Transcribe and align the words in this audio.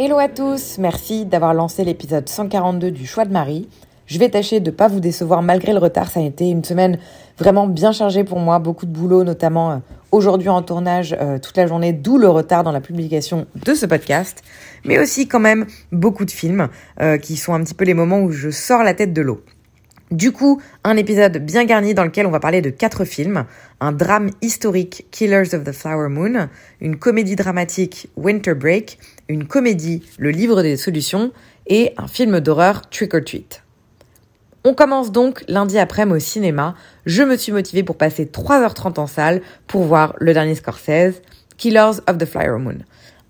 Hello 0.00 0.16
à 0.20 0.28
tous, 0.28 0.78
merci 0.78 1.26
d'avoir 1.26 1.54
lancé 1.54 1.82
l'épisode 1.82 2.28
142 2.28 2.92
du 2.92 3.04
Choix 3.04 3.24
de 3.24 3.32
Marie. 3.32 3.68
Je 4.06 4.20
vais 4.20 4.28
tâcher 4.28 4.60
de 4.60 4.70
ne 4.70 4.76
pas 4.76 4.86
vous 4.86 5.00
décevoir 5.00 5.42
malgré 5.42 5.72
le 5.72 5.80
retard, 5.80 6.08
ça 6.08 6.20
a 6.20 6.22
été 6.22 6.48
une 6.48 6.62
semaine 6.62 7.00
vraiment 7.36 7.66
bien 7.66 7.90
chargée 7.90 8.22
pour 8.22 8.38
moi, 8.38 8.60
beaucoup 8.60 8.86
de 8.86 8.92
boulot, 8.92 9.24
notamment 9.24 9.72
euh, 9.72 9.76
aujourd'hui 10.12 10.50
en 10.50 10.62
tournage 10.62 11.16
euh, 11.20 11.40
toute 11.40 11.56
la 11.56 11.66
journée, 11.66 11.92
d'où 11.92 12.16
le 12.16 12.28
retard 12.28 12.62
dans 12.62 12.70
la 12.70 12.80
publication 12.80 13.48
de 13.56 13.74
ce 13.74 13.86
podcast, 13.86 14.44
mais 14.84 15.00
aussi 15.00 15.26
quand 15.26 15.40
même 15.40 15.66
beaucoup 15.90 16.24
de 16.24 16.30
films 16.30 16.68
euh, 17.00 17.18
qui 17.18 17.36
sont 17.36 17.52
un 17.52 17.64
petit 17.64 17.74
peu 17.74 17.84
les 17.84 17.94
moments 17.94 18.20
où 18.20 18.30
je 18.30 18.50
sors 18.50 18.84
la 18.84 18.94
tête 18.94 19.12
de 19.12 19.22
l'eau. 19.22 19.42
Du 20.12 20.30
coup, 20.32 20.62
un 20.84 20.96
épisode 20.96 21.38
bien 21.38 21.64
garni 21.64 21.92
dans 21.92 22.04
lequel 22.04 22.24
on 22.24 22.30
va 22.30 22.40
parler 22.40 22.62
de 22.62 22.70
quatre 22.70 23.04
films. 23.04 23.44
Un 23.80 23.92
drame 23.92 24.30
historique, 24.40 25.06
Killers 25.10 25.54
of 25.54 25.64
the 25.64 25.72
Flower 25.72 26.08
Moon, 26.08 26.48
une 26.80 26.96
comédie 26.96 27.36
dramatique, 27.36 28.08
Winter 28.16 28.54
Break, 28.54 28.98
une 29.28 29.46
comédie, 29.46 30.02
Le 30.18 30.30
Livre 30.30 30.62
des 30.62 30.76
Solutions, 30.76 31.32
et 31.66 31.92
un 31.98 32.08
film 32.08 32.40
d'horreur, 32.40 32.88
Trick 32.88 33.14
or 33.14 33.20
Treat. 33.24 33.62
On 34.64 34.74
commence 34.74 35.12
donc 35.12 35.44
lundi 35.48 35.78
après-midi 35.78 36.16
au 36.16 36.18
cinéma. 36.18 36.74
Je 37.06 37.22
me 37.22 37.36
suis 37.36 37.52
motivée 37.52 37.82
pour 37.82 37.96
passer 37.96 38.24
3h30 38.24 38.98
en 38.98 39.06
salle 39.06 39.42
pour 39.66 39.84
voir 39.84 40.14
le 40.18 40.32
dernier 40.32 40.54
Scorsese, 40.54 41.22
Killers 41.58 42.00
of 42.08 42.18
the 42.18 42.24
Flower 42.24 42.58
Moon. 42.58 42.78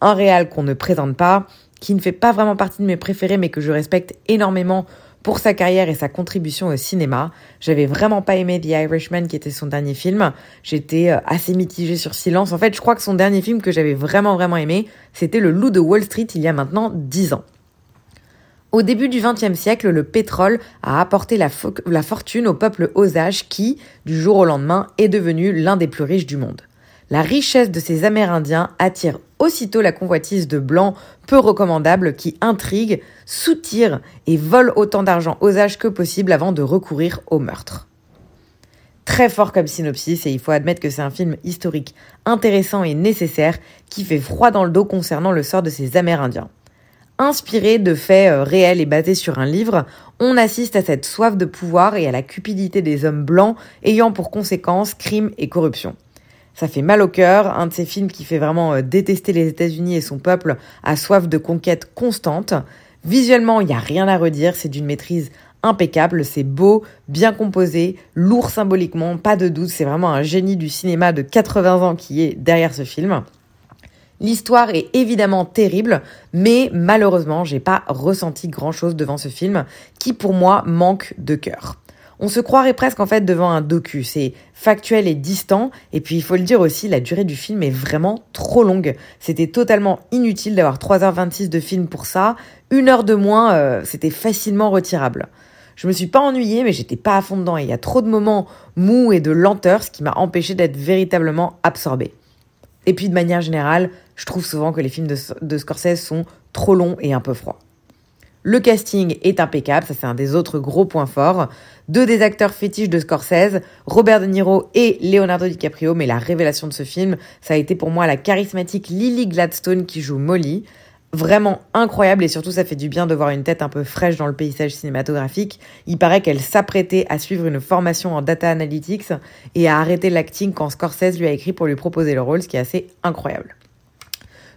Un 0.01 0.15
réal 0.15 0.49
qu'on 0.49 0.63
ne 0.63 0.75
présente 0.75 1.17
pas, 1.17 1.47
qui 1.81 1.95
ne 1.95 2.01
fait 2.01 2.13
pas 2.13 2.33
vraiment 2.33 2.57
partie 2.57 2.83
de 2.83 2.87
mes 2.87 2.97
préférés 2.97 3.37
mais 3.37 3.51
que 3.51 3.61
je 3.61 3.73
respecte 3.73 4.15
énormément 4.29 4.87
pour 5.29 5.41
sa 5.41 5.53
carrière 5.53 5.91
et 5.91 5.95
sa 5.95 6.09
contribution 6.09 6.69
au 6.69 6.77
cinéma. 6.79 7.33
J'avais 7.61 7.85
vraiment 7.85 8.23
pas 8.23 8.37
aimé 8.37 8.59
The 8.63 8.69
Irishman 8.69 9.27
qui 9.27 9.37
était 9.37 9.51
son 9.51 9.67
dernier 9.67 9.93
film. 9.93 10.33
J'étais 10.63 11.11
euh, 11.11 11.19
assez 11.27 11.53
mitigée 11.53 11.99
sur 11.99 12.15
Silence. 12.15 12.53
En 12.53 12.57
fait, 12.57 12.75
je 12.75 12.81
crois 12.81 12.95
que 12.95 13.03
son 13.03 13.13
dernier 13.13 13.43
film 13.43 13.61
que 13.61 13.71
j'avais 13.71 13.93
vraiment 13.93 14.37
vraiment 14.37 14.57
aimé, 14.57 14.89
c'était 15.13 15.41
Le 15.41 15.51
Loup 15.51 15.69
de 15.69 15.81
Wall 15.81 16.03
Street 16.03 16.29
il 16.35 16.41
y 16.41 16.49
a 16.49 16.55
maintenant 16.55 16.91
10 16.95 17.35
ans. 17.35 17.45
Au 18.73 18.81
début 18.81 19.11
du 19.11 19.21
XXe 19.21 19.53
siècle, 19.53 19.91
le 19.91 20.03
pétrole 20.03 20.61
a 20.83 20.99
apporté 20.99 21.37
la, 21.37 21.51
la 21.85 22.03
fortune 22.03 22.49
au 22.49 22.55
peuple 22.55 22.91
Osage 22.95 23.51
qui, 23.51 23.79
du 24.07 24.19
jour 24.19 24.39
au 24.39 24.47
lendemain, 24.47 24.87
est 24.97 25.09
devenu 25.11 25.53
l'un 25.53 25.77
des 25.77 25.89
plus 25.89 26.05
riches 26.05 26.25
du 26.25 26.39
monde. 26.39 26.63
La 27.11 27.23
richesse 27.23 27.71
de 27.71 27.81
ces 27.81 28.05
Amérindiens 28.05 28.69
attire 28.79 29.19
aussitôt 29.39 29.81
la 29.81 29.93
convoitise 29.93 30.47
de 30.47 30.59
blancs 30.59 30.95
peu 31.27 31.39
recommandables 31.39 32.15
qui 32.15 32.37
intriguent, 32.43 33.01
soutirent 33.25 34.01
et 34.27 34.37
volent 34.37 34.75
autant 34.77 35.03
d'argent 35.03 35.39
aux 35.41 35.57
âges 35.57 35.79
que 35.79 35.89
possible 35.89 36.33
avant 36.33 36.53
de 36.53 36.61
recourir 36.61 37.21
au 37.29 37.39
meurtre. 37.39 37.89
Très 39.07 39.31
fort 39.31 39.53
comme 39.53 39.67
synopsis 39.67 40.27
et 40.27 40.31
il 40.31 40.39
faut 40.39 40.51
admettre 40.51 40.83
que 40.83 40.91
c'est 40.91 41.01
un 41.01 41.11
film 41.11 41.37
historique 41.45 41.95
intéressant 42.27 42.85
et 42.85 42.93
nécessaire 42.93 43.57
qui 43.89 44.05
fait 44.05 44.19
froid 44.19 44.51
dans 44.51 44.65
le 44.65 44.71
dos 44.71 44.85
concernant 44.85 45.33
le 45.33 45.43
sort 45.43 45.63
de 45.63 45.71
ces 45.71 45.97
Amérindiens. 45.97 46.51
Inspiré 47.21 47.79
de 47.79 47.95
faits 47.95 48.31
euh, 48.31 48.45
réels 48.45 48.81
et 48.81 48.87
basé 48.87 49.15
sur 49.15 49.39
un 49.39 49.47
livre, 49.47 49.87
on 50.21 50.37
assiste 50.37 50.77
à 50.77 50.83
cette 50.83 51.05
soif 51.05 51.37
de 51.37 51.47
pouvoir 51.47 51.97
et 51.97 52.07
à 52.07 52.13
la 52.13 52.23
cupidité 52.23 52.81
des 52.83 53.07
hommes 53.07 53.25
blancs 53.25 53.57
ayant 53.83 54.13
pour 54.13 54.31
conséquence 54.31 54.95
crime 54.95 55.33
et 55.39 55.49
corruption. 55.49 55.97
Ça 56.59 56.67
fait 56.67 56.83
mal 56.83 57.03
au 57.03 57.07
cœur, 57.07 57.57
un 57.57 57.69
de 57.69 57.73
ces 57.73 57.85
films 57.85 58.11
qui 58.11 58.25
fait 58.25 58.39
vraiment 58.39 58.75
euh, 58.75 58.83
détester 58.83 59.33
les 59.33 59.47
États-Unis 59.47 59.95
et 59.95 60.01
son 60.01 60.19
peuple 60.19 60.57
à 60.83 60.97
soif 60.97 61.29
de 61.29 61.39
conquête 61.39 61.89
constante. 61.95 62.53
Visuellement, 63.05 63.61
il 63.61 63.69
n'y 63.69 63.75
a 63.75 63.79
rien 63.79 64.09
à 64.09 64.19
redire, 64.19 64.57
c'est 64.57 64.69
d'une 64.69 64.85
maîtrise 64.85 65.31
impeccable, 65.63 66.25
c'est 66.25 66.43
beau, 66.43 66.83
bien 67.07 67.33
composé, 67.33 67.95
lourd 68.17 68.51
symboliquement, 68.51 69.19
pas 69.19 69.37
de 69.37 69.49
doute, 69.49 69.69
c'est 69.69 69.85
vraiment 69.85 70.11
un 70.11 70.23
génie 70.23 70.57
du 70.57 70.69
cinéma 70.69 71.13
de 71.13 71.23
80 71.23 71.77
ans 71.77 71.95
qui 71.95 72.23
est 72.23 72.35
derrière 72.35 72.75
ce 72.75 72.83
film. 72.83 73.23
L'histoire 74.19 74.71
est 74.71 74.89
évidemment 74.95 75.45
terrible, 75.45 76.03
mais 76.33 76.71
malheureusement, 76.73 77.45
j'ai 77.45 77.61
pas 77.61 77.85
ressenti 77.87 78.49
grand 78.49 78.73
chose 78.73 78.97
devant 78.97 79.17
ce 79.17 79.29
film, 79.29 79.65
qui 80.01 80.13
pour 80.13 80.33
moi 80.33 80.65
manque 80.67 81.15
de 81.19 81.37
cœur. 81.37 81.77
On 82.21 82.29
se 82.29 82.41
croirait 82.41 82.75
presque 82.75 82.99
en 82.99 83.07
fait 83.07 83.25
devant 83.25 83.51
un 83.51 83.61
docu, 83.61 84.03
c'est 84.03 84.33
factuel 84.53 85.07
et 85.07 85.15
distant, 85.15 85.71
et 85.93 86.01
puis 86.01 86.17
il 86.17 86.23
faut 86.23 86.35
le 86.35 86.43
dire 86.43 86.61
aussi, 86.61 86.89
la 86.89 86.99
durée 86.99 87.25
du 87.25 87.37
film 87.37 87.63
est 87.63 87.71
vraiment 87.71 88.25
trop 88.33 88.65
longue. 88.65 88.97
C'était 89.21 89.47
totalement 89.47 90.01
inutile 90.11 90.57
d'avoir 90.57 90.79
3h26 90.79 91.49
de 91.49 91.61
film 91.61 91.87
pour 91.87 92.07
ça, 92.07 92.35
une 92.71 92.89
heure 92.89 93.05
de 93.05 93.15
moins, 93.15 93.55
euh, 93.55 93.83
c'était 93.85 94.11
facilement 94.11 94.71
retirable. 94.71 95.29
Je 95.77 95.87
me 95.87 95.93
suis 95.93 96.09
pas 96.09 96.19
ennuyée, 96.19 96.65
mais 96.65 96.73
j'étais 96.73 96.97
pas 96.97 97.17
à 97.17 97.23
fond 97.23 97.37
dedans, 97.37 97.57
et 97.57 97.63
il 97.63 97.69
y 97.69 97.73
a 97.73 97.79
trop 97.79 98.03
de 98.03 98.09
moments 98.09 98.49
mous 98.75 99.13
et 99.13 99.21
de 99.21 99.31
lenteur, 99.31 99.85
ce 99.85 99.93
qui 99.93 100.03
m'a 100.03 100.13
empêché 100.17 100.57
d'être 100.57 100.77
véritablement 100.77 101.61
absorbée. 101.63 102.13
Et 102.87 102.95
puis 102.95 103.09
de 103.09 103.15
manière 103.15 103.43
générale, 103.43 103.91
je 104.17 104.25
trouve 104.25 104.45
souvent 104.45 104.73
que 104.73 104.81
les 104.81 104.89
films 104.89 105.07
de, 105.07 105.17
de, 105.41 105.59
Scorsese 105.59 106.01
sont 106.01 106.25
trop 106.53 106.75
longs 106.75 106.97
et 107.01 107.13
un 107.13 107.21
peu 107.21 107.35
froids. 107.35 107.61
Le 108.51 108.61
casting 108.61 109.19
est 109.21 109.41
impeccable, 109.41 109.85
ça 109.85 109.93
c'est 109.93 110.07
un 110.07 110.15
des 110.15 110.35
autres 110.35 110.59
gros 110.59 110.87
points 110.87 111.05
forts. 111.05 111.51
Deux 111.89 112.07
des 112.07 112.23
acteurs 112.23 112.55
fétiches 112.55 112.89
de 112.89 112.99
Scorsese, 112.99 113.61
Robert 113.85 114.21
De 114.23 114.25
Niro 114.25 114.71
et 114.73 114.97
Leonardo 115.03 115.47
DiCaprio, 115.47 115.95
mais 115.95 116.07
la 116.07 116.17
révélation 116.17 116.67
de 116.67 116.73
ce 116.73 116.83
film, 116.83 117.19
ça 117.43 117.53
a 117.53 117.57
été 117.59 117.75
pour 117.75 117.91
moi 117.91 118.07
la 118.07 118.17
charismatique 118.17 118.89
Lily 118.89 119.27
Gladstone 119.27 119.85
qui 119.85 120.01
joue 120.01 120.17
Molly. 120.17 120.65
Vraiment 121.13 121.61
incroyable 121.75 122.25
et 122.25 122.29
surtout 122.29 122.53
ça 122.53 122.65
fait 122.65 122.75
du 122.75 122.89
bien 122.89 123.07
de 123.07 123.15
voir 123.15 123.29
une 123.29 123.43
tête 123.43 123.61
un 123.61 123.69
peu 123.69 123.85
fraîche 123.85 124.17
dans 124.17 124.27
le 124.27 124.33
paysage 124.33 124.71
cinématographique. 124.71 125.61
Il 125.87 125.99
paraît 125.99 126.23
qu'elle 126.23 126.41
s'apprêtait 126.41 127.05
à 127.11 127.19
suivre 127.19 127.45
une 127.45 127.61
formation 127.61 128.17
en 128.17 128.23
data 128.23 128.49
analytics 128.49 129.13
et 129.57 129.69
à 129.69 129.79
arrêter 129.79 130.09
l'acting 130.09 130.55
quand 130.55 130.71
Scorsese 130.71 131.19
lui 131.19 131.27
a 131.27 131.33
écrit 131.33 131.53
pour 131.53 131.67
lui 131.67 131.77
proposer 131.77 132.15
le 132.15 132.23
rôle, 132.23 132.41
ce 132.41 132.49
qui 132.49 132.57
est 132.57 132.61
assez 132.61 132.87
incroyable. 133.03 133.58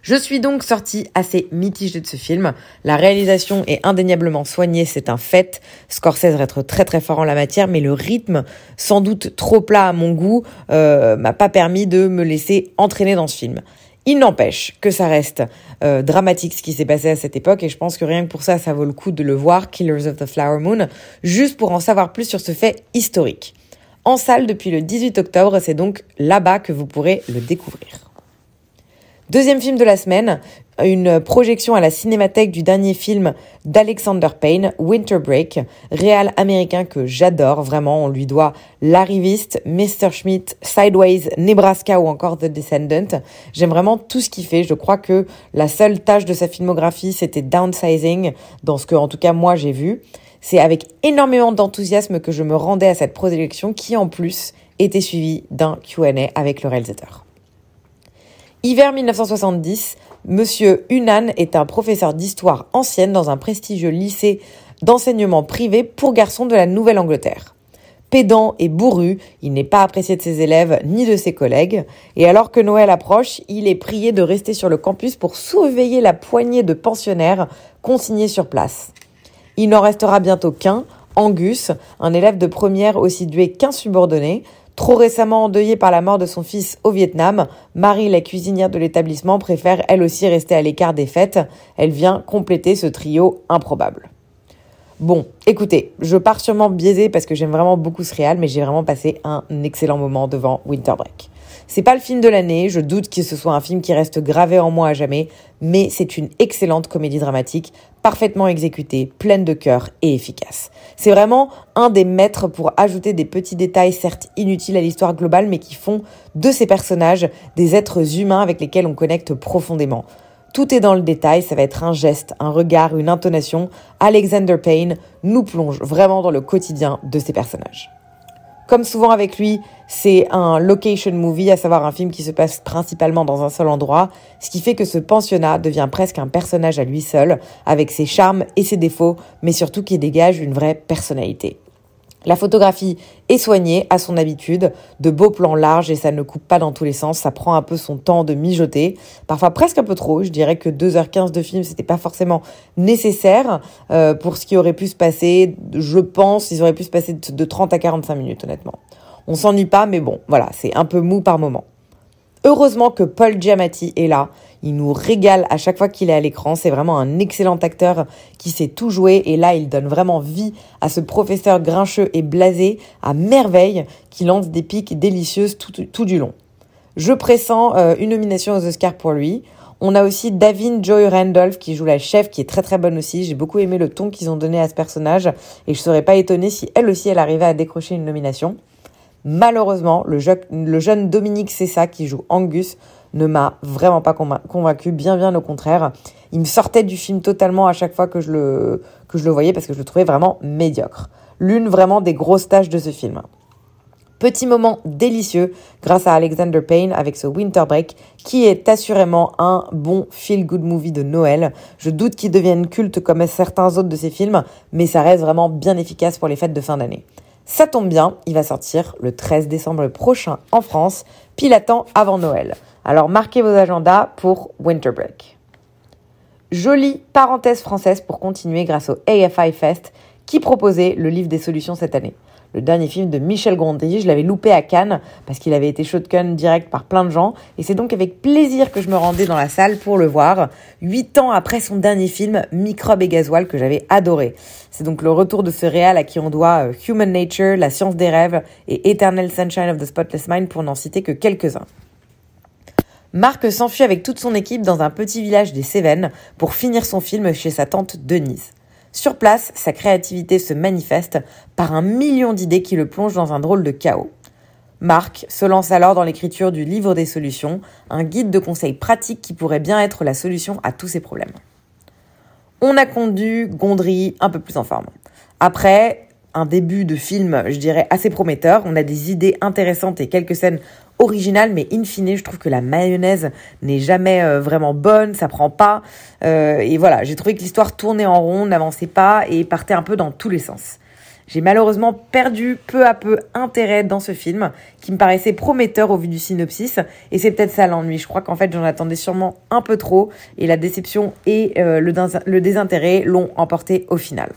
Je 0.02 0.16
suis 0.16 0.40
donc 0.40 0.64
sortie 0.64 1.06
assez 1.14 1.46
mitigée 1.52 2.00
de 2.00 2.06
ce 2.08 2.16
film. 2.16 2.54
La 2.82 2.96
réalisation 2.96 3.62
est 3.68 3.78
indéniablement 3.86 4.44
soignée, 4.44 4.84
c'est 4.84 5.08
un 5.08 5.16
fait. 5.16 5.60
Scorsese 5.88 6.34
reste 6.34 6.66
très 6.66 6.84
très 6.84 7.00
fort 7.00 7.20
en 7.20 7.24
la 7.24 7.36
matière, 7.36 7.68
mais 7.68 7.80
le 7.80 7.92
rythme, 7.92 8.42
sans 8.76 9.00
doute 9.00 9.36
trop 9.36 9.60
plat 9.60 9.86
à 9.86 9.92
mon 9.92 10.10
goût, 10.10 10.42
euh, 10.72 11.16
m'a 11.16 11.32
pas 11.32 11.48
permis 11.48 11.86
de 11.86 12.08
me 12.08 12.24
laisser 12.24 12.72
entraîner 12.78 13.14
dans 13.14 13.28
ce 13.28 13.36
film. 13.36 13.60
Il 14.04 14.18
n'empêche 14.18 14.74
que 14.80 14.90
ça 14.90 15.06
reste 15.06 15.44
euh, 15.84 16.02
dramatique 16.02 16.54
ce 16.54 16.64
qui 16.64 16.72
s'est 16.72 16.84
passé 16.84 17.10
à 17.10 17.14
cette 17.14 17.36
époque 17.36 17.62
et 17.62 17.68
je 17.68 17.78
pense 17.78 17.96
que 17.96 18.04
rien 18.04 18.24
que 18.24 18.28
pour 18.28 18.42
ça, 18.42 18.58
ça 18.58 18.72
vaut 18.72 18.84
le 18.84 18.92
coup 18.92 19.12
de 19.12 19.22
le 19.22 19.34
voir, 19.34 19.70
Killers 19.70 20.08
of 20.08 20.16
the 20.16 20.26
Flower 20.26 20.58
Moon, 20.58 20.88
juste 21.22 21.56
pour 21.56 21.70
en 21.70 21.78
savoir 21.78 22.12
plus 22.12 22.28
sur 22.28 22.40
ce 22.40 22.50
fait 22.50 22.82
historique. 22.92 23.54
En 24.04 24.16
salle 24.16 24.48
depuis 24.48 24.72
le 24.72 24.82
18 24.82 25.18
octobre, 25.18 25.60
c'est 25.60 25.74
donc 25.74 26.02
là-bas 26.18 26.58
que 26.58 26.72
vous 26.72 26.86
pourrez 26.86 27.22
le 27.28 27.40
découvrir. 27.40 28.11
Deuxième 29.30 29.62
film 29.62 29.78
de 29.78 29.84
la 29.84 29.96
semaine, 29.96 30.40
une 30.84 31.20
projection 31.20 31.74
à 31.74 31.80
la 31.80 31.90
cinémathèque 31.90 32.50
du 32.50 32.62
dernier 32.62 32.92
film 32.92 33.32
d'Alexander 33.64 34.28
Payne, 34.38 34.74
Winter 34.78 35.20
Break, 35.20 35.60
réal 35.90 36.34
américain 36.36 36.84
que 36.84 37.06
j'adore 37.06 37.62
vraiment. 37.62 38.04
On 38.04 38.08
lui 38.08 38.26
doit 38.26 38.52
L'arriviste, 38.82 39.62
Mr. 39.64 40.10
Schmidt, 40.10 40.56
Sideways, 40.60 41.30
Nebraska 41.38 41.98
ou 41.98 42.08
encore 42.08 42.36
The 42.36 42.46
Descendant. 42.46 43.22
J'aime 43.54 43.70
vraiment 43.70 43.96
tout 43.96 44.20
ce 44.20 44.28
qu'il 44.28 44.44
fait. 44.44 44.64
Je 44.64 44.74
crois 44.74 44.98
que 44.98 45.26
la 45.54 45.68
seule 45.68 46.00
tâche 46.00 46.26
de 46.26 46.34
sa 46.34 46.48
filmographie, 46.48 47.14
c'était 47.14 47.42
downsizing, 47.42 48.32
dans 48.64 48.76
ce 48.76 48.86
que, 48.86 48.96
en 48.96 49.08
tout 49.08 49.18
cas, 49.18 49.32
moi, 49.32 49.54
j'ai 49.54 49.72
vu. 49.72 50.02
C'est 50.42 50.58
avec 50.58 50.84
énormément 51.04 51.52
d'enthousiasme 51.52 52.20
que 52.20 52.32
je 52.32 52.42
me 52.42 52.56
rendais 52.56 52.88
à 52.88 52.94
cette 52.94 53.14
projection 53.14 53.72
qui, 53.72 53.96
en 53.96 54.08
plus, 54.08 54.52
était 54.78 55.00
suivie 55.00 55.44
d'un 55.50 55.78
Q&A 55.82 56.28
avec 56.34 56.62
le 56.62 56.68
réalisateur. 56.68 57.24
Hiver 58.64 58.92
1970, 58.92 59.96
Monsieur 60.24 60.86
Hunan 60.88 61.32
est 61.36 61.56
un 61.56 61.66
professeur 61.66 62.14
d'histoire 62.14 62.66
ancienne 62.72 63.12
dans 63.12 63.28
un 63.28 63.36
prestigieux 63.36 63.90
lycée 63.90 64.40
d'enseignement 64.82 65.42
privé 65.42 65.82
pour 65.82 66.12
garçons 66.12 66.46
de 66.46 66.54
la 66.54 66.66
Nouvelle-Angleterre. 66.66 67.56
Pédant 68.10 68.54
et 68.60 68.68
bourru, 68.68 69.18
il 69.42 69.52
n'est 69.52 69.64
pas 69.64 69.82
apprécié 69.82 70.14
de 70.14 70.22
ses 70.22 70.42
élèves 70.42 70.78
ni 70.84 71.06
de 71.06 71.16
ses 71.16 71.34
collègues, 71.34 71.86
et 72.14 72.28
alors 72.28 72.52
que 72.52 72.60
Noël 72.60 72.90
approche, 72.90 73.40
il 73.48 73.66
est 73.66 73.74
prié 73.74 74.12
de 74.12 74.22
rester 74.22 74.54
sur 74.54 74.68
le 74.68 74.76
campus 74.76 75.16
pour 75.16 75.34
surveiller 75.34 76.00
la 76.00 76.12
poignée 76.12 76.62
de 76.62 76.74
pensionnaires 76.74 77.48
consignés 77.80 78.28
sur 78.28 78.46
place. 78.46 78.92
Il 79.56 79.70
n'en 79.70 79.80
restera 79.80 80.20
bientôt 80.20 80.52
qu'un, 80.52 80.84
Angus, 81.16 81.72
un 81.98 82.14
élève 82.14 82.38
de 82.38 82.46
première 82.46 82.96
aussi 82.96 83.26
doué 83.26 83.50
qu'un 83.50 83.72
subordonné, 83.72 84.44
Trop 84.76 84.96
récemment 84.96 85.44
endeuillée 85.44 85.76
par 85.76 85.90
la 85.90 86.00
mort 86.00 86.18
de 86.18 86.26
son 86.26 86.42
fils 86.42 86.78
au 86.82 86.90
Vietnam, 86.90 87.46
Marie, 87.74 88.08
la 88.08 88.22
cuisinière 88.22 88.70
de 88.70 88.78
l'établissement, 88.78 89.38
préfère 89.38 89.82
elle 89.88 90.02
aussi 90.02 90.26
rester 90.26 90.54
à 90.54 90.62
l'écart 90.62 90.94
des 90.94 91.06
fêtes. 91.06 91.38
Elle 91.76 91.90
vient 91.90 92.22
compléter 92.26 92.74
ce 92.74 92.86
trio 92.86 93.42
improbable. 93.50 94.08
Bon, 94.98 95.26
écoutez, 95.46 95.92
je 95.98 96.16
pars 96.16 96.40
sûrement 96.40 96.70
biaisé 96.70 97.08
parce 97.08 97.26
que 97.26 97.34
j'aime 97.34 97.50
vraiment 97.50 97.76
beaucoup 97.76 98.04
ce 98.04 98.14
réal, 98.14 98.38
mais 98.38 98.48
j'ai 98.48 98.62
vraiment 98.62 98.84
passé 98.84 99.20
un 99.24 99.42
excellent 99.64 99.98
moment 99.98 100.28
devant 100.28 100.60
Winter 100.64 100.94
Break. 100.96 101.31
C'est 101.66 101.82
pas 101.82 101.94
le 101.94 102.00
film 102.00 102.20
de 102.20 102.28
l'année, 102.28 102.68
je 102.68 102.80
doute 102.80 103.08
que 103.08 103.22
ce 103.22 103.36
soit 103.36 103.54
un 103.54 103.60
film 103.60 103.80
qui 103.80 103.94
reste 103.94 104.18
gravé 104.20 104.58
en 104.58 104.70
moi 104.70 104.88
à 104.88 104.94
jamais, 104.94 105.28
mais 105.60 105.88
c'est 105.90 106.16
une 106.16 106.28
excellente 106.38 106.88
comédie 106.88 107.18
dramatique, 107.18 107.72
parfaitement 108.02 108.48
exécutée, 108.48 109.12
pleine 109.18 109.44
de 109.44 109.52
cœur 109.52 109.90
et 110.02 110.14
efficace. 110.14 110.70
C'est 110.96 111.10
vraiment 111.10 111.48
un 111.74 111.90
des 111.90 112.04
maîtres 112.04 112.48
pour 112.48 112.72
ajouter 112.76 113.12
des 113.12 113.24
petits 113.24 113.56
détails 113.56 113.92
certes 113.92 114.28
inutiles 114.36 114.76
à 114.76 114.80
l'histoire 114.80 115.14
globale, 115.14 115.48
mais 115.48 115.58
qui 115.58 115.74
font 115.74 116.02
de 116.34 116.50
ces 116.50 116.66
personnages 116.66 117.28
des 117.56 117.74
êtres 117.74 118.18
humains 118.18 118.40
avec 118.40 118.60
lesquels 118.60 118.86
on 118.86 118.94
connecte 118.94 119.34
profondément. 119.34 120.04
Tout 120.52 120.74
est 120.74 120.80
dans 120.80 120.94
le 120.94 121.00
détail, 121.00 121.42
ça 121.42 121.54
va 121.54 121.62
être 121.62 121.82
un 121.82 121.94
geste, 121.94 122.34
un 122.38 122.50
regard, 122.50 122.96
une 122.98 123.08
intonation. 123.08 123.70
Alexander 124.00 124.58
Payne 124.58 124.96
nous 125.22 125.44
plonge 125.44 125.80
vraiment 125.80 126.20
dans 126.20 126.30
le 126.30 126.42
quotidien 126.42 126.98
de 127.04 127.18
ces 127.18 127.32
personnages. 127.32 127.90
Comme 128.72 128.84
souvent 128.84 129.10
avec 129.10 129.36
lui, 129.36 129.60
c'est 129.86 130.26
un 130.30 130.58
location 130.58 131.12
movie, 131.12 131.50
à 131.50 131.58
savoir 131.58 131.84
un 131.84 131.92
film 131.92 132.10
qui 132.10 132.22
se 132.22 132.30
passe 132.30 132.62
principalement 132.64 133.26
dans 133.26 133.42
un 133.42 133.50
seul 133.50 133.68
endroit, 133.68 134.08
ce 134.40 134.48
qui 134.48 134.62
fait 134.62 134.74
que 134.74 134.86
ce 134.86 134.96
pensionnat 134.96 135.58
devient 135.58 135.90
presque 135.92 136.18
un 136.18 136.26
personnage 136.26 136.78
à 136.78 136.84
lui 136.84 137.02
seul, 137.02 137.38
avec 137.66 137.90
ses 137.90 138.06
charmes 138.06 138.46
et 138.56 138.62
ses 138.62 138.78
défauts, 138.78 139.16
mais 139.42 139.52
surtout 139.52 139.82
qui 139.82 139.98
dégage 139.98 140.38
une 140.38 140.54
vraie 140.54 140.74
personnalité. 140.74 141.58
La 142.24 142.36
photographie 142.36 142.96
est 143.28 143.38
soignée 143.38 143.86
à 143.90 143.98
son 143.98 144.16
habitude, 144.16 144.72
de 145.00 145.10
beaux 145.10 145.30
plans 145.30 145.54
larges 145.54 145.90
et 145.90 145.96
ça 145.96 146.12
ne 146.12 146.22
coupe 146.22 146.46
pas 146.46 146.58
dans 146.58 146.72
tous 146.72 146.84
les 146.84 146.92
sens, 146.92 147.18
ça 147.18 147.30
prend 147.30 147.54
un 147.54 147.62
peu 147.62 147.76
son 147.76 147.96
temps 147.96 148.24
de 148.24 148.34
mijoter, 148.34 148.96
parfois 149.26 149.50
presque 149.50 149.78
un 149.78 149.84
peu 149.84 149.94
trop, 149.94 150.22
je 150.22 150.28
dirais 150.28 150.56
que 150.56 150.68
2h15 150.68 151.30
de 151.30 151.42
film 151.42 151.62
c'était 151.64 151.82
pas 151.82 151.98
forcément 151.98 152.42
nécessaire 152.76 153.60
euh, 153.90 154.14
pour 154.14 154.36
ce 154.36 154.46
qui 154.46 154.56
aurait 154.56 154.72
pu 154.72 154.86
se 154.86 154.96
passer, 154.96 155.56
je 155.74 155.98
pense, 155.98 156.50
ils 156.50 156.62
auraient 156.62 156.74
pu 156.74 156.84
se 156.84 156.90
passer 156.90 157.14
de 157.14 157.44
30 157.44 157.72
à 157.72 157.78
45 157.78 158.14
minutes 158.14 158.44
honnêtement. 158.44 158.74
On 159.26 159.34
s'ennuie 159.34 159.66
pas 159.66 159.86
mais 159.86 160.00
bon, 160.00 160.20
voilà, 160.28 160.48
c'est 160.52 160.74
un 160.76 160.84
peu 160.84 161.00
mou 161.00 161.20
par 161.20 161.38
moment. 161.38 161.64
Heureusement 162.44 162.90
que 162.90 163.04
Paul 163.04 163.40
Giamatti 163.40 163.92
est 163.94 164.08
là. 164.08 164.30
Il 164.62 164.76
nous 164.76 164.92
régale 164.92 165.46
à 165.50 165.56
chaque 165.56 165.78
fois 165.78 165.88
qu'il 165.88 166.10
est 166.10 166.14
à 166.14 166.20
l'écran. 166.20 166.54
C'est 166.54 166.70
vraiment 166.70 166.98
un 166.98 167.18
excellent 167.18 167.56
acteur 167.56 168.06
qui 168.38 168.50
sait 168.50 168.68
tout 168.68 168.90
jouer. 168.90 169.22
Et 169.26 169.36
là, 169.36 169.54
il 169.54 169.68
donne 169.68 169.88
vraiment 169.88 170.20
vie 170.20 170.54
à 170.80 170.88
ce 170.88 171.00
professeur 171.00 171.60
grincheux 171.60 172.10
et 172.12 172.22
blasé 172.22 172.78
à 173.02 173.12
merveille 173.14 173.84
qui 174.10 174.24
lance 174.24 174.48
des 174.48 174.62
piques 174.62 174.98
délicieuses 174.98 175.58
tout, 175.58 176.04
du 176.04 176.18
long. 176.18 176.32
Je 176.96 177.12
pressens 177.12 177.74
euh, 177.76 177.94
une 177.98 178.10
nomination 178.10 178.54
aux 178.54 178.64
Oscars 178.66 178.94
pour 178.94 179.12
lui. 179.12 179.42
On 179.80 179.96
a 179.96 180.04
aussi 180.04 180.30
Davin 180.30 180.80
Joy 180.80 181.08
Randolph 181.08 181.58
qui 181.58 181.74
joue 181.74 181.84
la 181.84 181.98
chef, 181.98 182.30
qui 182.30 182.40
est 182.40 182.48
très 182.48 182.62
très 182.62 182.78
bonne 182.78 182.96
aussi. 182.98 183.24
J'ai 183.24 183.34
beaucoup 183.34 183.58
aimé 183.58 183.78
le 183.78 183.88
ton 183.88 184.10
qu'ils 184.10 184.30
ont 184.30 184.36
donné 184.36 184.60
à 184.60 184.68
ce 184.68 184.74
personnage 184.74 185.26
et 185.66 185.74
je 185.74 185.80
serais 185.80 186.02
pas 186.02 186.14
étonnée 186.14 186.50
si 186.50 186.70
elle 186.76 186.88
aussi 186.88 187.08
elle 187.08 187.18
arrivait 187.18 187.46
à 187.46 187.54
décrocher 187.54 187.96
une 187.96 188.04
nomination. 188.04 188.56
Malheureusement, 189.24 190.04
le, 190.06 190.18
jeune 190.18 191.08
Dominique 191.08 191.50
Cessa 191.50 191.86
qui 191.86 192.08
joue 192.08 192.24
Angus 192.28 192.76
ne 193.14 193.26
m'a 193.26 193.58
vraiment 193.62 194.00
pas 194.00 194.14
convaincu, 194.14 194.90
bien 194.90 195.16
bien 195.16 195.34
au 195.34 195.40
contraire. 195.40 195.92
Il 196.32 196.40
me 196.40 196.44
sortait 196.44 196.82
du 196.82 196.96
film 196.96 197.20
totalement 197.20 197.66
à 197.66 197.72
chaque 197.72 197.94
fois 197.94 198.08
que 198.08 198.20
je 198.20 198.32
le, 198.32 198.82
que 199.06 199.18
je 199.18 199.24
le 199.24 199.30
voyais 199.30 199.52
parce 199.52 199.66
que 199.66 199.74
je 199.74 199.78
le 199.78 199.84
trouvais 199.84 200.04
vraiment 200.04 200.38
médiocre. 200.42 201.08
L'une 201.38 201.68
vraiment 201.68 202.00
des 202.00 202.14
grosses 202.14 202.48
tâches 202.48 202.68
de 202.68 202.78
ce 202.78 202.90
film. 202.90 203.22
Petit 204.18 204.46
moment 204.46 204.78
délicieux 204.84 205.52
grâce 205.82 206.06
à 206.06 206.14
Alexander 206.14 206.62
Payne 206.62 206.92
avec 206.92 207.16
ce 207.16 207.26
Winter 207.26 207.64
Break 207.68 207.96
qui 208.18 208.44
est 208.44 208.68
assurément 208.68 209.32
un 209.38 209.64
bon 209.72 210.06
feel-good 210.10 210.62
movie 210.62 210.92
de 210.92 211.02
Noël. 211.02 211.52
Je 211.78 211.90
doute 211.90 212.16
qu'il 212.16 212.30
devienne 212.30 212.68
culte 212.68 213.00
comme 213.00 213.26
certains 213.26 213.76
autres 213.78 213.88
de 213.88 213.96
ses 213.96 214.10
films, 214.10 214.44
mais 214.72 214.86
ça 214.86 215.02
reste 215.02 215.22
vraiment 215.22 215.48
bien 215.48 215.76
efficace 215.76 216.18
pour 216.18 216.28
les 216.28 216.36
fêtes 216.36 216.52
de 216.52 216.60
fin 216.60 216.76
d'année. 216.76 217.04
Ça 217.44 217.66
tombe 217.66 217.88
bien, 217.88 218.16
il 218.26 218.34
va 218.34 218.42
sortir 218.42 218.94
le 219.00 219.14
13 219.14 219.48
décembre 219.48 219.88
prochain 219.88 220.38
en 220.52 220.60
France, 220.60 221.04
pile 221.36 221.54
à 221.54 221.60
temps 221.60 221.86
avant 221.94 222.18
Noël. 222.18 222.54
Alors 222.84 223.08
marquez 223.08 223.42
vos 223.42 223.48
agendas 223.48 224.10
pour 224.16 224.52
Winter 224.58 224.92
Break. 224.92 225.38
Jolie 226.50 227.00
parenthèse 227.12 227.62
française 227.62 228.00
pour 228.00 228.20
continuer 228.20 228.64
grâce 228.64 228.90
au 228.90 228.96
AFI 229.06 229.52
Fest 229.52 229.92
qui 230.26 230.38
proposait 230.38 230.94
le 230.96 231.08
livre 231.08 231.28
des 231.28 231.38
solutions 231.38 231.74
cette 231.74 231.94
année 231.94 232.14
le 232.54 232.60
dernier 232.60 232.88
film 232.88 233.10
de 233.10 233.18
Michel 233.18 233.56
Gondry. 233.56 234.00
Je 234.00 234.06
l'avais 234.06 234.22
loupé 234.22 234.52
à 234.52 234.62
Cannes 234.62 235.00
parce 235.26 235.38
qu'il 235.38 235.54
avait 235.54 235.68
été 235.68 235.84
shotgun 235.84 236.34
direct 236.34 236.70
par 236.70 236.84
plein 236.84 237.04
de 237.04 237.10
gens. 237.10 237.34
Et 237.58 237.62
c'est 237.62 237.74
donc 237.74 237.92
avec 237.92 238.20
plaisir 238.22 238.70
que 238.72 238.80
je 238.80 238.88
me 238.88 238.96
rendais 238.96 239.26
dans 239.26 239.36
la 239.36 239.48
salle 239.48 239.76
pour 239.76 239.98
le 239.98 240.06
voir. 240.06 240.48
Huit 240.80 241.18
ans 241.18 241.30
après 241.30 241.60
son 241.60 241.76
dernier 241.76 242.08
film, 242.08 242.42
Microbe 242.52 243.02
et 243.02 243.08
Gasoil, 243.08 243.46
que 243.46 243.58
j'avais 243.58 243.84
adoré. 243.88 244.34
C'est 244.70 244.84
donc 244.84 245.02
le 245.02 245.10
retour 245.10 245.42
de 245.42 245.50
ce 245.50 245.66
réal 245.66 245.96
à 245.96 246.04
qui 246.04 246.18
on 246.18 246.30
doit 246.30 246.68
euh, 246.68 246.72
Human 246.88 247.10
Nature, 247.10 247.56
La 247.56 247.70
science 247.70 247.96
des 247.96 248.10
rêves 248.10 248.42
et 248.68 248.90
Eternal 248.90 249.30
Sunshine 249.30 249.70
of 249.70 249.78
the 249.78 249.84
Spotless 249.84 250.28
Mind 250.28 250.48
pour 250.48 250.62
n'en 250.62 250.74
citer 250.74 251.02
que 251.02 251.12
quelques-uns. 251.12 251.66
Marc 253.14 253.52
s'enfuit 253.52 253.84
avec 253.84 254.02
toute 254.02 254.18
son 254.18 254.34
équipe 254.34 254.62
dans 254.62 254.80
un 254.80 254.88
petit 254.88 255.20
village 255.22 255.52
des 255.52 255.62
Cévennes 255.62 256.10
pour 256.38 256.54
finir 256.54 256.86
son 256.86 257.00
film 257.00 257.34
chez 257.34 257.50
sa 257.50 257.66
tante 257.66 257.98
Denise. 257.98 258.52
Sur 258.92 259.16
place, 259.16 259.52
sa 259.54 259.72
créativité 259.72 260.38
se 260.38 260.52
manifeste 260.52 261.18
par 261.56 261.72
un 261.72 261.80
million 261.80 262.34
d'idées 262.34 262.62
qui 262.62 262.76
le 262.76 262.86
plongent 262.86 263.14
dans 263.14 263.32
un 263.32 263.40
drôle 263.40 263.62
de 263.62 263.70
chaos. 263.70 264.10
Marc 264.80 265.24
se 265.28 265.46
lance 265.46 265.70
alors 265.70 265.94
dans 265.94 266.02
l'écriture 266.02 266.52
du 266.52 266.64
livre 266.64 266.94
des 266.94 267.06
solutions, 267.06 267.60
un 267.88 268.04
guide 268.04 268.30
de 268.30 268.38
conseils 268.38 268.74
pratiques 268.74 269.22
qui 269.22 269.32
pourrait 269.32 269.60
bien 269.60 269.80
être 269.80 270.04
la 270.04 270.12
solution 270.12 270.60
à 270.62 270.72
tous 270.72 270.88
ces 270.88 271.00
problèmes. 271.00 271.32
On 272.60 272.76
a 272.76 272.84
conduit 272.84 273.48
Gondry 273.48 274.14
un 274.20 274.28
peu 274.28 274.40
plus 274.40 274.56
en 274.56 274.64
forme. 274.64 274.86
Après 275.40 276.08
un 276.34 276.46
début 276.46 276.84
de 276.84 276.96
film, 276.96 277.44
je 277.48 277.56
dirais, 277.56 277.86
assez 277.90 278.10
prometteur, 278.10 278.62
on 278.64 278.76
a 278.76 278.82
des 278.82 279.10
idées 279.10 279.36
intéressantes 279.40 280.00
et 280.00 280.08
quelques 280.08 280.34
scènes 280.34 280.58
original, 280.98 281.52
mais 281.52 281.66
in 281.72 281.84
fine, 281.84 282.16
je 282.16 282.22
trouve 282.22 282.38
que 282.38 282.48
la 282.48 282.60
mayonnaise 282.60 283.30
n'est 283.60 283.80
jamais 283.80 284.22
euh, 284.22 284.40
vraiment 284.40 284.72
bonne, 284.72 285.14
ça 285.14 285.28
prend 285.28 285.50
pas. 285.50 285.82
Euh, 286.24 286.58
et 286.58 286.78
voilà, 286.78 287.04
j'ai 287.04 287.16
trouvé 287.16 287.34
que 287.34 287.40
l'histoire 287.40 287.76
tournait 287.76 288.06
en 288.06 288.20
rond, 288.20 288.46
n'avançait 288.46 288.86
pas 288.86 289.24
et 289.28 289.44
partait 289.44 289.74
un 289.74 289.82
peu 289.82 289.96
dans 289.96 290.10
tous 290.10 290.28
les 290.28 290.38
sens. 290.38 290.78
J'ai 291.26 291.40
malheureusement 291.40 291.92
perdu 291.92 292.58
peu 292.66 292.86
à 292.86 292.94
peu 292.94 293.18
intérêt 293.34 293.84
dans 293.84 294.00
ce 294.00 294.12
film, 294.12 294.50
qui 294.80 294.92
me 294.92 294.96
paraissait 294.96 295.32
prometteur 295.32 295.90
au 295.90 295.96
vu 295.96 296.08
du 296.08 296.18
synopsis, 296.18 296.78
et 297.10 297.18
c'est 297.18 297.30
peut-être 297.30 297.52
ça 297.52 297.66
l'ennui. 297.66 297.98
Je 297.98 298.06
crois 298.06 298.20
qu'en 298.22 298.36
fait 298.36 298.52
j'en 298.52 298.64
attendais 298.64 298.96
sûrement 298.96 299.36
un 299.50 299.62
peu 299.62 299.76
trop, 299.76 300.10
et 300.36 300.46
la 300.46 300.56
déception 300.56 301.12
et 301.26 301.54
euh, 301.58 301.80
le 301.80 302.40
désintérêt 302.40 303.02
l'ont 303.04 303.30
emporté 303.36 303.86
au 303.88 303.96
final. 303.96 304.30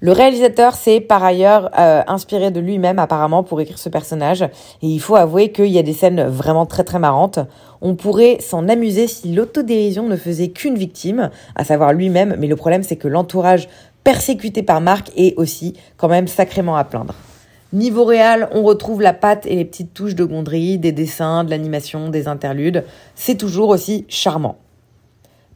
Le 0.00 0.12
réalisateur 0.12 0.74
s'est 0.74 1.00
par 1.00 1.24
ailleurs 1.24 1.70
euh, 1.78 2.02
inspiré 2.06 2.50
de 2.50 2.60
lui-même 2.60 2.98
apparemment 2.98 3.42
pour 3.42 3.60
écrire 3.62 3.78
ce 3.78 3.88
personnage 3.88 4.42
et 4.42 4.86
il 4.86 5.00
faut 5.00 5.16
avouer 5.16 5.52
qu'il 5.52 5.68
y 5.68 5.78
a 5.78 5.82
des 5.82 5.94
scènes 5.94 6.26
vraiment 6.26 6.66
très 6.66 6.84
très 6.84 6.98
marrantes. 6.98 7.38
On 7.80 7.94
pourrait 7.94 8.38
s'en 8.40 8.68
amuser 8.68 9.06
si 9.06 9.32
l'autodérision 9.32 10.06
ne 10.06 10.16
faisait 10.16 10.48
qu'une 10.48 10.76
victime, 10.76 11.30
à 11.54 11.64
savoir 11.64 11.94
lui-même, 11.94 12.36
mais 12.38 12.46
le 12.46 12.56
problème 12.56 12.82
c'est 12.82 12.96
que 12.96 13.08
l'entourage 13.08 13.68
persécuté 14.04 14.62
par 14.62 14.82
Marc 14.82 15.10
est 15.16 15.34
aussi 15.38 15.74
quand 15.96 16.08
même 16.08 16.28
sacrément 16.28 16.76
à 16.76 16.84
plaindre. 16.84 17.14
Niveau 17.72 18.04
réel, 18.04 18.48
on 18.52 18.62
retrouve 18.62 19.00
la 19.00 19.12
patte 19.12 19.46
et 19.46 19.56
les 19.56 19.64
petites 19.64 19.92
touches 19.92 20.14
de 20.14 20.24
Gondry, 20.24 20.78
des 20.78 20.92
dessins, 20.92 21.42
de 21.42 21.50
l'animation, 21.50 22.10
des 22.10 22.28
interludes. 22.28 22.84
C'est 23.14 23.34
toujours 23.34 23.70
aussi 23.70 24.04
charmant. 24.08 24.58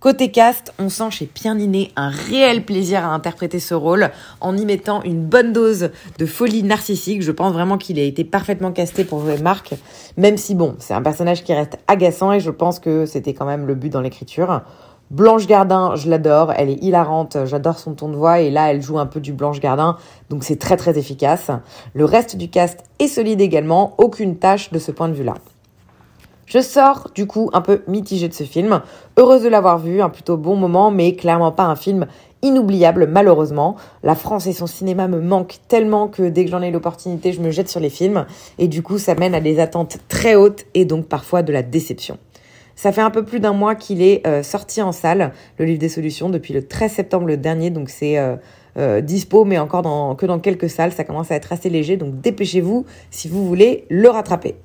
Côté 0.01 0.31
cast, 0.31 0.73
on 0.79 0.89
sent 0.89 1.11
chez 1.11 1.27
Pierre 1.27 1.55
Ninet 1.55 1.91
un 1.95 2.09
réel 2.09 2.65
plaisir 2.65 3.05
à 3.05 3.09
interpréter 3.09 3.61
ce 3.61 3.75
rôle 3.75 4.11
en 4.41 4.57
y 4.57 4.65
mettant 4.65 5.03
une 5.03 5.27
bonne 5.27 5.53
dose 5.53 5.91
de 6.17 6.25
folie 6.25 6.63
narcissique. 6.63 7.21
Je 7.21 7.31
pense 7.31 7.53
vraiment 7.53 7.77
qu'il 7.77 7.99
a 7.99 8.03
été 8.03 8.25
parfaitement 8.25 8.73
casté 8.73 9.05
pour 9.05 9.21
jouer 9.21 9.37
Marc, 9.37 9.75
même 10.17 10.39
si 10.39 10.55
bon, 10.55 10.75
c'est 10.79 10.95
un 10.95 11.03
personnage 11.03 11.45
qui 11.45 11.53
reste 11.53 11.77
agaçant 11.87 12.33
et 12.33 12.41
je 12.41 12.51
pense 12.51 12.79
que 12.79 13.05
c'était 13.05 13.35
quand 13.35 13.45
même 13.45 13.67
le 13.67 13.75
but 13.75 13.91
dans 13.91 14.01
l'écriture. 14.01 14.63
Blanche 15.11 15.47
Gardin, 15.47 15.95
je 15.97 16.09
l'adore, 16.09 16.55
elle 16.57 16.71
est 16.71 16.83
hilarante, 16.83 17.37
j'adore 17.45 17.79
son 17.79 17.93
ton 17.93 18.09
de 18.09 18.17
voix 18.17 18.41
et 18.41 18.49
là 18.51 18.73
elle 18.73 18.81
joue 18.81 18.99
un 18.99 19.07
peu 19.07 19.21
du 19.21 19.35
Blanche 19.35 19.61
Gardin, 19.61 19.99
donc 20.31 20.45
c'est 20.45 20.59
très 20.59 20.79
très 20.79 20.97
efficace. 20.97 21.51
Le 21.93 22.07
reste 22.07 22.37
du 22.37 22.49
cast 22.49 22.85
est 23.01 23.09
solide 23.09 23.43
également, 23.43 23.97
aucune 23.99 24.39
tâche 24.39 24.71
de 24.71 24.79
ce 24.79 24.93
point 24.93 25.09
de 25.09 25.15
vue-là. 25.15 25.35
Je 26.51 26.59
sors 26.59 27.13
du 27.15 27.29
coup 27.29 27.49
un 27.53 27.61
peu 27.61 27.83
mitigée 27.87 28.27
de 28.27 28.35
ce 28.35 28.43
film, 28.43 28.83
heureuse 29.17 29.45
de 29.45 29.49
l'avoir 29.49 29.79
vu, 29.79 30.03
un 30.03 30.09
plutôt 30.09 30.37
bon 30.37 30.57
moment, 30.57 30.91
mais 30.91 31.15
clairement 31.15 31.53
pas 31.53 31.63
un 31.63 31.77
film 31.77 32.09
inoubliable 32.43 33.07
malheureusement. 33.07 33.77
La 34.03 34.17
France 34.17 34.49
et 34.49 34.53
son 34.53 34.67
cinéma 34.67 35.07
me 35.07 35.21
manquent 35.21 35.61
tellement 35.69 36.09
que 36.09 36.29
dès 36.29 36.45
que 36.45 36.51
j'en 36.51 36.61
ai 36.61 36.73
l'opportunité, 36.73 37.33
je 37.33 37.41
me 37.41 37.53
jette 37.53 37.69
sur 37.69 37.79
les 37.79 37.89
films 37.89 38.27
et 38.59 38.67
du 38.67 38.83
coup 38.83 38.99
ça 38.99 39.15
mène 39.15 39.33
à 39.37 39.41
des 39.41 39.61
attentes 39.61 39.99
très 40.09 40.35
hautes 40.35 40.65
et 40.75 40.85
donc 40.85 41.07
parfois 41.07 41.45
de 41.45 41.53
la 41.53 41.63
déception. 41.63 42.19
Ça 42.75 42.91
fait 42.91 43.01
un 43.01 43.11
peu 43.11 43.25
plus 43.25 43.39
d'un 43.39 43.53
mois 43.53 43.77
qu'il 43.77 44.03
est 44.03 44.27
euh, 44.27 44.43
sorti 44.43 44.83
en 44.83 44.91
salle, 44.91 45.33
le 45.57 45.67
livre 45.67 45.79
des 45.79 45.89
solutions, 45.89 46.31
depuis 46.31 46.53
le 46.53 46.67
13 46.67 46.91
septembre 46.91 47.33
dernier, 47.37 47.71
donc 47.71 47.91
c'est 47.91 48.19
euh, 48.19 48.35
euh, 48.77 49.01
dispo, 49.01 49.45
mais 49.45 49.59
encore 49.59 49.83
dans, 49.83 50.17
que 50.17 50.27
dans 50.27 50.41
quelques 50.41 50.69
salles. 50.69 50.91
Ça 50.91 51.05
commence 51.05 51.31
à 51.31 51.37
être 51.37 51.53
assez 51.53 51.71
léger, 51.71 51.97
donc 51.97 52.21
dépêchez-vous 52.21 52.87
si 53.13 53.29
vous 53.29 53.47
voulez 53.47 53.85
le 53.89 54.09
rattraper. 54.09 54.57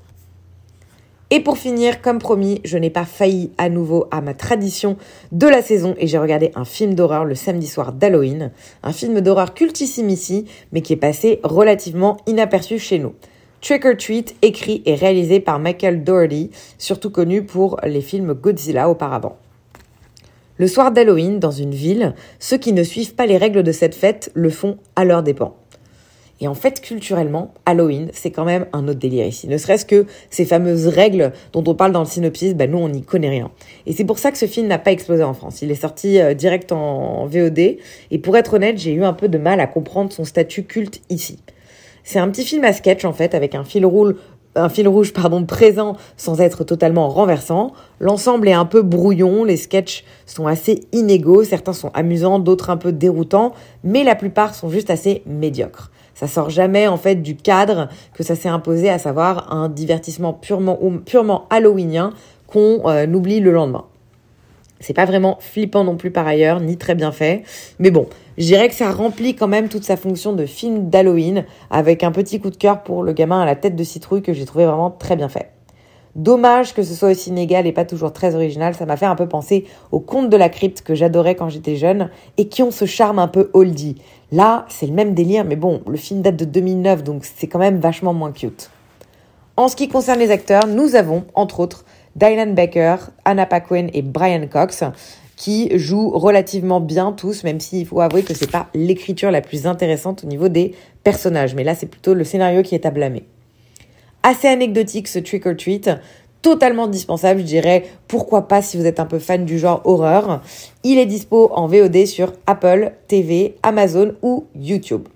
Et 1.31 1.39
pour 1.39 1.57
finir, 1.57 2.03
comme 2.03 2.19
promis, 2.19 2.61
je 2.63 2.77
n'ai 2.77 2.91
pas 2.91 3.03
failli 3.03 3.49
à 3.57 3.67
nouveau 3.67 4.05
à 4.11 4.21
ma 4.21 4.35
tradition 4.35 4.95
de 5.31 5.47
la 5.47 5.63
saison 5.63 5.95
et 5.97 6.05
j'ai 6.05 6.19
regardé 6.19 6.51
un 6.53 6.65
film 6.65 6.93
d'horreur 6.93 7.25
le 7.25 7.33
samedi 7.33 7.65
soir 7.65 7.93
d'Halloween. 7.93 8.51
Un 8.83 8.91
film 8.91 9.21
d'horreur 9.21 9.55
cultissime 9.55 10.09
ici, 10.09 10.45
mais 10.71 10.81
qui 10.81 10.93
est 10.93 10.97
passé 10.97 11.39
relativement 11.43 12.17
inaperçu 12.27 12.77
chez 12.77 12.99
nous. 12.99 13.13
Trick 13.59 13.85
or 13.85 13.97
Treat, 13.97 14.35
écrit 14.43 14.83
et 14.85 14.93
réalisé 14.93 15.39
par 15.39 15.57
Michael 15.57 16.03
Doherty, 16.03 16.51
surtout 16.77 17.09
connu 17.09 17.43
pour 17.43 17.79
les 17.83 18.01
films 18.01 18.35
Godzilla 18.35 18.87
auparavant. 18.87 19.37
Le 20.57 20.67
soir 20.67 20.91
d'Halloween, 20.91 21.39
dans 21.39 21.49
une 21.49 21.73
ville, 21.73 22.13
ceux 22.39 22.57
qui 22.57 22.71
ne 22.71 22.83
suivent 22.83 23.15
pas 23.15 23.25
les 23.25 23.37
règles 23.37 23.63
de 23.63 23.71
cette 23.71 23.95
fête 23.95 24.31
le 24.35 24.51
font 24.51 24.77
à 24.95 25.03
leur 25.03 25.23
dépens. 25.23 25.57
Et 26.41 26.47
en 26.47 26.53
fait, 26.53 26.81
culturellement, 26.81 27.53
Halloween, 27.65 28.09
c'est 28.13 28.31
quand 28.31 28.43
même 28.43 28.65
un 28.73 28.87
autre 28.87 28.99
délire 28.99 29.25
ici. 29.25 29.47
Ne 29.47 29.57
serait-ce 29.57 29.85
que 29.85 30.05
ces 30.29 30.45
fameuses 30.45 30.87
règles 30.87 31.31
dont 31.53 31.63
on 31.65 31.75
parle 31.75 31.93
dans 31.93 32.01
le 32.01 32.05
synopsis, 32.05 32.55
ben 32.55 32.69
nous, 32.69 32.77
on 32.77 32.89
n'y 32.89 33.03
connaît 33.03 33.29
rien. 33.29 33.51
Et 33.85 33.93
c'est 33.93 34.03
pour 34.03 34.19
ça 34.19 34.31
que 34.31 34.37
ce 34.37 34.45
film 34.45 34.67
n'a 34.67 34.77
pas 34.77 34.91
explosé 34.91 35.23
en 35.23 35.33
France. 35.33 35.61
Il 35.61 35.71
est 35.71 35.75
sorti 35.75 36.19
euh, 36.19 36.33
direct 36.33 36.73
en 36.73 37.25
VOD. 37.25 37.77
Et 38.11 38.17
pour 38.21 38.35
être 38.35 38.55
honnête, 38.55 38.77
j'ai 38.77 38.91
eu 38.91 39.05
un 39.05 39.13
peu 39.13 39.29
de 39.29 39.37
mal 39.37 39.61
à 39.61 39.67
comprendre 39.67 40.11
son 40.11 40.25
statut 40.25 40.63
culte 40.63 41.01
ici. 41.09 41.39
C'est 42.03 42.19
un 42.19 42.29
petit 42.29 42.43
film 42.43 42.65
à 42.65 42.73
sketch, 42.73 43.05
en 43.05 43.13
fait, 43.13 43.33
avec 43.33 43.55
un 43.55 43.63
fil 43.63 43.85
rouge 43.85 44.15
un 44.57 44.69
fil 44.69 44.87
rouge 44.87 45.11
pardon 45.11 45.45
présent 45.45 45.97
sans 46.15 46.39
être 46.39 46.63
totalement 46.63 47.09
renversant. 47.09 47.73
L'ensemble 47.99 48.47
est 48.47 48.53
un 48.53 48.65
peu 48.65 48.81
brouillon, 48.81 49.43
les 49.43 49.57
sketchs 49.57 50.05
sont 50.25 50.47
assez 50.47 50.85
inégaux, 50.93 51.43
certains 51.43 51.73
sont 51.73 51.91
amusants, 51.93 52.39
d'autres 52.39 52.69
un 52.69 52.77
peu 52.77 52.93
déroutants, 52.93 53.53
mais 53.83 54.05
la 54.05 54.15
plupart 54.15 54.55
sont 54.55 54.69
juste 54.69 54.89
assez 54.89 55.23
médiocres. 55.25 55.91
Ça 56.15 56.27
sort 56.27 56.49
jamais 56.49 56.87
en 56.87 56.97
fait 56.97 57.15
du 57.15 57.35
cadre 57.35 57.89
que 58.13 58.23
ça 58.23 58.35
s'est 58.35 58.49
imposé, 58.49 58.89
à 58.89 58.97
savoir 58.97 59.53
un 59.53 59.69
divertissement 59.69 60.33
purement 60.33 60.79
purement 61.05 61.45
halloweenien 61.49 62.13
qu'on 62.47 62.89
euh, 62.89 63.05
oublie 63.07 63.41
le 63.41 63.51
lendemain. 63.51 63.85
C'est 64.79 64.93
pas 64.93 65.05
vraiment 65.05 65.37
flippant 65.39 65.83
non 65.83 65.97
plus 65.97 66.11
par 66.11 66.25
ailleurs, 66.25 66.59
ni 66.59 66.77
très 66.77 66.95
bien 66.95 67.11
fait. 67.11 67.43
Mais 67.79 67.91
bon, 67.91 68.07
je 68.37 68.45
dirais 68.45 68.69
que 68.69 68.75
ça 68.75 68.91
remplit 68.91 69.35
quand 69.35 69.47
même 69.47 69.67
toute 69.67 69.83
sa 69.83 69.97
fonction 69.97 70.33
de 70.33 70.45
film 70.45 70.89
d'Halloween, 70.89 71.45
avec 71.69 72.03
un 72.03 72.11
petit 72.11 72.39
coup 72.39 72.49
de 72.49 72.57
cœur 72.57 72.83
pour 72.83 73.03
le 73.03 73.13
gamin 73.13 73.41
à 73.41 73.45
la 73.45 73.55
tête 73.55 73.75
de 73.75 73.83
citrouille 73.83 74.21
que 74.21 74.33
j'ai 74.33 74.45
trouvé 74.45 74.65
vraiment 74.65 74.91
très 74.91 75.15
bien 75.15 75.29
fait. 75.29 75.54
Dommage 76.15 76.73
que 76.73 76.81
ce 76.81 76.93
soit 76.93 77.09
aussi 77.09 77.29
inégal 77.29 77.67
et 77.67 77.73
pas 77.73 77.83
toujours 77.83 78.13
très 78.13 78.35
original, 78.35 78.73
ça 78.73 78.85
m'a 78.85 78.95
fait 78.95 79.05
un 79.05 79.15
peu 79.15 79.27
penser 79.27 79.65
aux 79.91 79.99
contes 79.99 80.29
de 80.29 80.37
la 80.37 80.47
crypte 80.47 80.81
que 80.81 80.95
j'adorais 80.95 81.35
quand 81.35 81.49
j'étais 81.49 81.75
jeune 81.75 82.09
et 82.37 82.47
qui 82.47 82.63
ont 82.63 82.71
ce 82.71 82.85
charme 82.85 83.19
un 83.19 83.27
peu 83.27 83.49
oldie. 83.51 84.01
Là, 84.31 84.65
c'est 84.69 84.87
le 84.87 84.93
même 84.93 85.13
délire, 85.13 85.43
mais 85.43 85.57
bon, 85.57 85.81
le 85.85 85.97
film 85.97 86.21
date 86.21 86.37
de 86.37 86.45
2009, 86.45 87.03
donc 87.03 87.25
c'est 87.25 87.47
quand 87.47 87.59
même 87.59 87.79
vachement 87.79 88.13
moins 88.13 88.31
cute. 88.31 88.69
En 89.57 89.67
ce 89.67 89.75
qui 89.75 89.89
concerne 89.89 90.19
les 90.19 90.31
acteurs, 90.31 90.67
nous 90.67 90.95
avons, 90.95 91.25
entre 91.33 91.59
autres, 91.59 91.83
Dylan 92.15 92.55
Baker, 92.55 92.95
Anna 93.25 93.45
Paquin 93.45 93.87
et 93.93 94.01
Brian 94.01 94.47
Cox, 94.47 94.85
qui 95.35 95.77
jouent 95.77 96.11
relativement 96.11 96.79
bien 96.79 97.11
tous, 97.11 97.43
même 97.43 97.59
s'il 97.59 97.85
faut 97.85 97.99
avouer 97.99 98.23
que 98.23 98.33
c'est 98.33 98.49
pas 98.49 98.67
l'écriture 98.73 99.31
la 99.31 99.41
plus 99.41 99.67
intéressante 99.67 100.23
au 100.23 100.27
niveau 100.27 100.47
des 100.47 100.75
personnages, 101.03 101.55
mais 101.55 101.65
là 101.65 101.75
c'est 101.75 101.87
plutôt 101.87 102.13
le 102.13 102.23
scénario 102.23 102.61
qui 102.63 102.73
est 102.73 102.85
à 102.85 102.91
blâmer 102.91 103.25
assez 104.25 104.47
anecdotique 104.47 105.07
ce 105.07 105.19
Trick 105.19 105.45
or 105.45 105.55
Treat, 105.55 105.89
totalement 106.41 106.87
dispensable, 106.87 107.41
je 107.41 107.45
dirais. 107.45 107.85
Pourquoi 108.07 108.47
pas 108.47 108.61
si 108.61 108.75
vous 108.75 108.85
êtes 108.85 108.99
un 108.99 109.05
peu 109.05 109.19
fan 109.19 109.45
du 109.45 109.59
genre 109.59 109.81
horreur. 109.85 110.41
Il 110.83 110.97
est 110.97 111.05
dispo 111.05 111.51
en 111.53 111.67
VOD 111.67 112.05
sur 112.07 112.33
Apple 112.47 112.91
TV, 113.07 113.55
Amazon 113.63 114.15
ou 114.23 114.45
YouTube. 114.59 115.07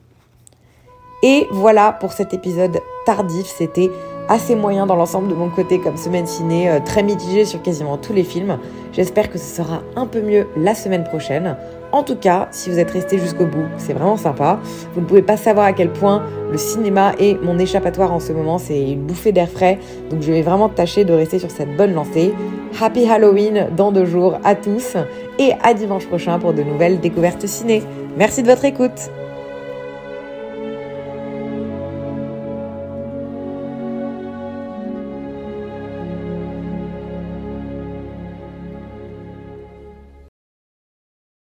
Et 1.23 1.47
voilà 1.51 1.91
pour 1.91 2.13
cet 2.13 2.33
épisode 2.33 2.79
tardif. 3.05 3.47
C'était 3.47 3.89
assez 4.29 4.55
moyen 4.55 4.85
dans 4.85 4.95
l'ensemble 4.95 5.27
de 5.27 5.33
mon 5.33 5.49
côté 5.49 5.79
comme 5.79 5.97
semaine 5.97 6.27
ciné, 6.27 6.69
euh, 6.69 6.79
très 6.79 7.01
mitigé 7.01 7.45
sur 7.45 7.61
quasiment 7.63 7.97
tous 7.97 8.13
les 8.13 8.23
films. 8.23 8.59
J'espère 8.93 9.31
que 9.31 9.39
ce 9.39 9.55
sera 9.55 9.81
un 9.95 10.05
peu 10.05 10.21
mieux 10.21 10.47
la 10.55 10.75
semaine 10.75 11.03
prochaine. 11.03 11.57
En 11.91 12.03
tout 12.03 12.15
cas, 12.15 12.47
si 12.51 12.69
vous 12.69 12.77
êtes 12.77 12.91
resté 12.91 13.17
jusqu'au 13.17 13.45
bout, 13.45 13.65
c'est 13.77 13.93
vraiment 13.93 14.17
sympa. 14.17 14.59
Vous 14.93 15.01
ne 15.01 15.05
pouvez 15.05 15.23
pas 15.23 15.37
savoir 15.37 15.65
à 15.65 15.73
quel 15.73 15.91
point 15.91 16.23
le 16.51 16.57
cinéma 16.57 17.13
est 17.19 17.41
mon 17.41 17.57
échappatoire 17.57 18.13
en 18.13 18.19
ce 18.19 18.31
moment. 18.31 18.59
C'est 18.59 18.91
une 18.91 19.01
bouffée 19.01 19.31
d'air 19.31 19.49
frais. 19.49 19.79
Donc 20.11 20.21
je 20.21 20.31
vais 20.31 20.43
vraiment 20.43 20.69
tâcher 20.69 21.03
de 21.03 21.13
rester 21.13 21.39
sur 21.39 21.49
cette 21.49 21.75
bonne 21.75 21.93
lancée. 21.93 22.33
Happy 22.79 23.09
Halloween 23.09 23.69
dans 23.75 23.91
deux 23.91 24.05
jours 24.05 24.39
à 24.43 24.53
tous 24.53 24.97
et 25.39 25.53
à 25.63 25.73
dimanche 25.73 26.05
prochain 26.05 26.37
pour 26.37 26.53
de 26.53 26.61
nouvelles 26.61 26.99
découvertes 26.99 27.47
ciné. 27.47 27.81
Merci 28.17 28.43
de 28.43 28.47
votre 28.47 28.65
écoute. 28.65 29.09